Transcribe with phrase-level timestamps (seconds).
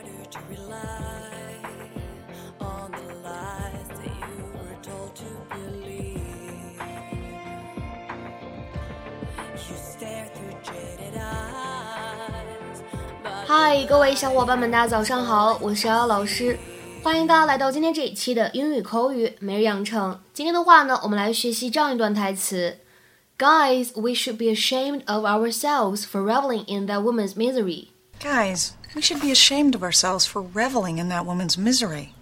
[0.00, 1.60] harder to rely
[2.60, 6.16] on the lies that you were told to believe.
[9.68, 12.80] You stare through jaded eyes.
[13.22, 16.58] but 嗨，各位小伙伴们，大家早上好，我是瑶瑶老师，
[17.02, 20.18] 欢迎大家来到今天这一期的英语口语每日养成。
[20.32, 22.78] 今天的话呢，我们来学习这样一段台词：
[23.36, 27.88] Guys, we should be ashamed of ourselves for reveling in that woman's misery.
[28.18, 32.14] Guys, we should be ashamed of ourselves for reveling in that woman's misery.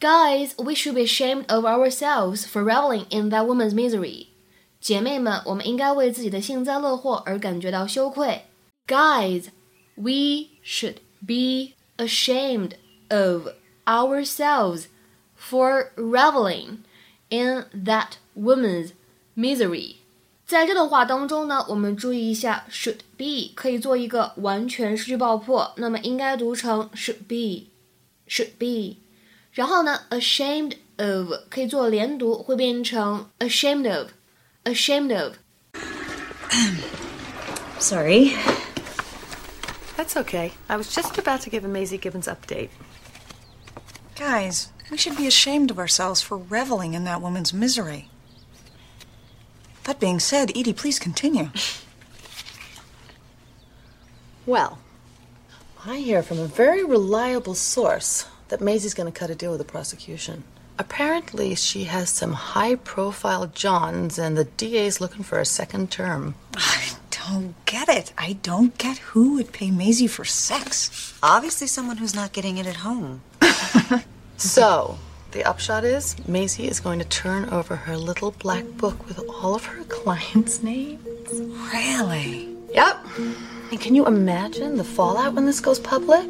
[0.00, 4.28] Guys, we should be ashamed of ourselves for reveling in that woman's misery.
[4.80, 8.42] 姐妹们，我们应该为自己的幸灾乐祸而感觉到羞愧。
[8.86, 9.46] Guys,
[9.96, 12.72] we should be ashamed
[13.08, 13.48] of
[13.86, 14.88] ourselves
[15.36, 16.78] for reveling
[17.30, 18.90] in that woman's
[19.34, 19.96] misery.
[20.49, 28.97] 在这段话当中呢，我们注意一下，should be 可以做一个完全失去爆破，那么应该读成 should be，should be。
[29.51, 35.35] 然后呢，ashamed of 可以做连读，会变成 ashamed of，ashamed of。
[37.79, 38.33] Sorry.
[39.95, 40.53] That's okay.
[40.65, 42.69] I was just about to give a Maisy Gibbons update.
[44.15, 48.09] Guys, we should be ashamed of ourselves for reveling in that woman's misery.
[49.89, 51.49] That being said, Edie, please continue.
[54.45, 54.77] Well,
[55.83, 59.57] I hear from a very reliable source that Maisy's going to cut a deal with
[59.57, 60.43] the prosecution.
[60.77, 66.35] Apparently, she has some high profile Johns, and the DA's looking for a second term.
[66.55, 68.13] I don't get it.
[68.15, 71.17] I don't get who would pay Maisy for sex.
[71.23, 73.21] Obviously, someone who's not getting it at home.
[74.39, 74.97] So,
[75.31, 79.55] the upshot is Maisy is going to turn over her little black book with all
[79.55, 80.99] of her clients' names.
[81.73, 82.55] Really?
[82.73, 82.97] Yep.
[83.71, 86.27] And can you imagine the fallout when this goes public?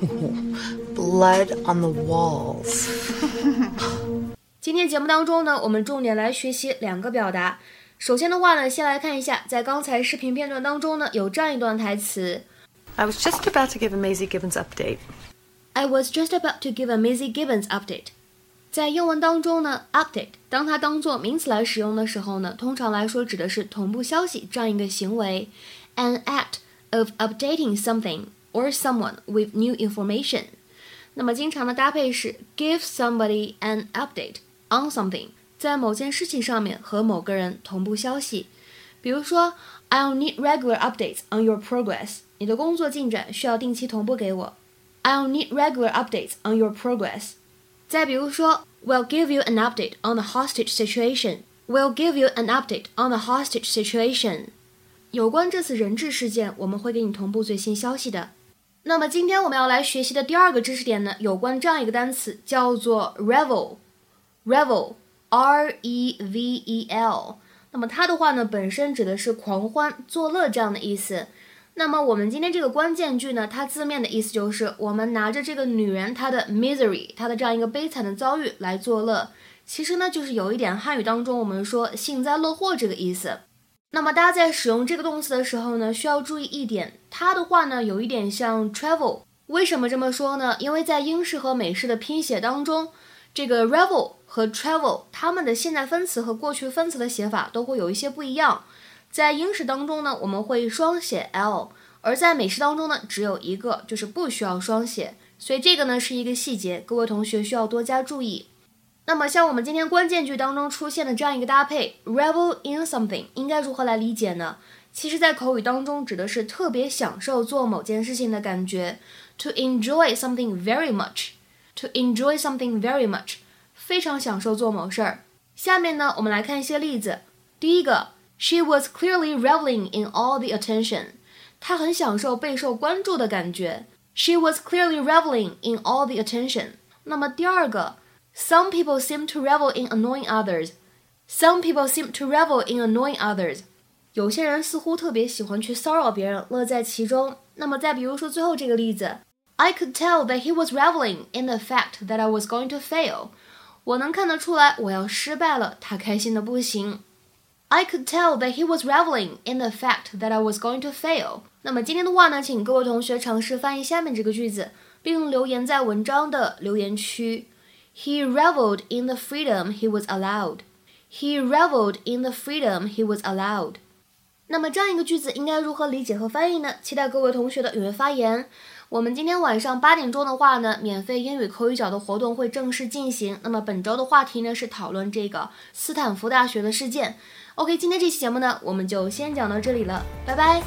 [0.94, 2.88] Blood on the walls.
[4.60, 7.58] 今天节目当中呢，我们重点来学习两个表达。
[7.98, 12.42] 首先的话呢，先来看一下，在刚才视频片段当中呢，有这样一段台词
[12.96, 14.98] ：I was just about to give a Maisy Gibbons update.
[15.72, 18.08] I was just about to give a Maisy Gibbons update.
[18.71, 25.47] 在英文当中呢，update 当它当做名词来使用的时候呢，通常来说指的是同步消息这样一个行为，
[25.95, 26.57] an act
[26.91, 30.45] of updating something or someone with new information。
[31.13, 38.47] 那么经常的搭配是 give somebody an update on something，在某件事情上面和某个人同步消息。
[39.01, 39.53] 比如说，
[39.89, 42.17] I'll need regular updates on your progress。
[42.39, 44.57] 你的工作进展需要定期同步给我。
[45.03, 47.33] I'll need regular updates on your progress。
[47.90, 51.38] 再比如说，We'll give you an update on the hostage situation.
[51.66, 54.50] We'll give you an update on the hostage situation.
[55.10, 58.30] 有关这次人质事件，我们会给你同步最新消息的。
[58.84, 63.78] 那么今天我们要来学习的第二个知识点呢，有关这样一个单词，叫做 revel。
[64.46, 67.38] revel，r e v e l。
[67.72, 71.26] 那么它的话呢，本身指的是狂欢、作乐这样的意思。
[71.80, 79.30] 那么我们今天这个关键句呢，它字面的意思就是我们拿着这个女人她的 misery，她的这样一个悲惨的遭遇来作乐。
[79.64, 83.40] 其实呢，就是有一点汉语当中我们说幸灾乐祸这个意思。
[83.92, 89.22] 那么大家在使用这个动词的时候呢，需要注意一点，它的话呢有一点像 travel。
[89.46, 90.56] 为什么这么说呢？
[90.58, 92.88] 因为在英式和美式的拼写当中，
[93.32, 98.64] 这个 revel 和 travel 它们的现在分词和过去分词的写法都会有一些不一样。
[99.10, 105.14] 在英式当中呢，我们会双写 l，而在美式当中呢，只有一个，就是不需要双写。
[105.38, 108.46] 所以这个呢是一个细节，各位同学需要多加注意。
[109.06, 114.58] 那么像我们今天关键句当中出现的这样一个搭配，revel in something，应该如何来理解呢？
[114.92, 118.98] 其实，在口语当中指的是特别享受做某件事情的感觉
[119.38, 123.36] ，to enjoy something very much，to enjoy something very much，
[123.74, 125.24] 非常享受做某事儿。
[125.56, 127.20] 下面呢，我们来看一些例子。
[127.58, 128.08] 第一个
[128.39, 131.07] ，She was clearly reveling in all the attention。
[131.59, 133.85] 她很享受备受关注的感觉。
[134.13, 136.73] She was clearly reveling in all the attention。
[137.03, 137.97] 那么第二个，
[138.35, 143.61] Some people seem to revel in annoying others。Some people seem to revel in annoying others。
[144.13, 147.37] 有些人似乎特别喜欢去骚扰别人，乐在其中。
[147.55, 149.17] 那么再比如说最后这个例子，
[149.57, 153.29] I could tell that he was reveling in the fact that I was going to fail。
[153.83, 156.99] 我能看得出来我要失败了，他开心的不行。
[157.69, 160.89] I could tell that he was reveling in the fact that I was going to
[160.89, 161.41] fail。
[161.63, 164.71] 那么今天的话呢，请各位同学尝试翻译下面这个句子，
[165.01, 167.47] 并留言在文章的留言区。
[167.95, 170.59] He reveled in the freedom he was allowed.
[171.11, 173.75] He reveled in the freedom he was allowed.
[174.47, 176.75] 那么这样一个句子应该如何理解和翻译呢？
[176.81, 178.47] 期待各位同学的踊跃发言。
[178.90, 183.38] 我们今天晚上八点钟的话呢，免费英语口语角的活动会正式进行。
[183.44, 187.16] 那么本周的话题呢是讨论这个斯坦福大学的事件。
[187.54, 190.60] OK，今天这期节目呢，我们就先讲到这里了，拜拜。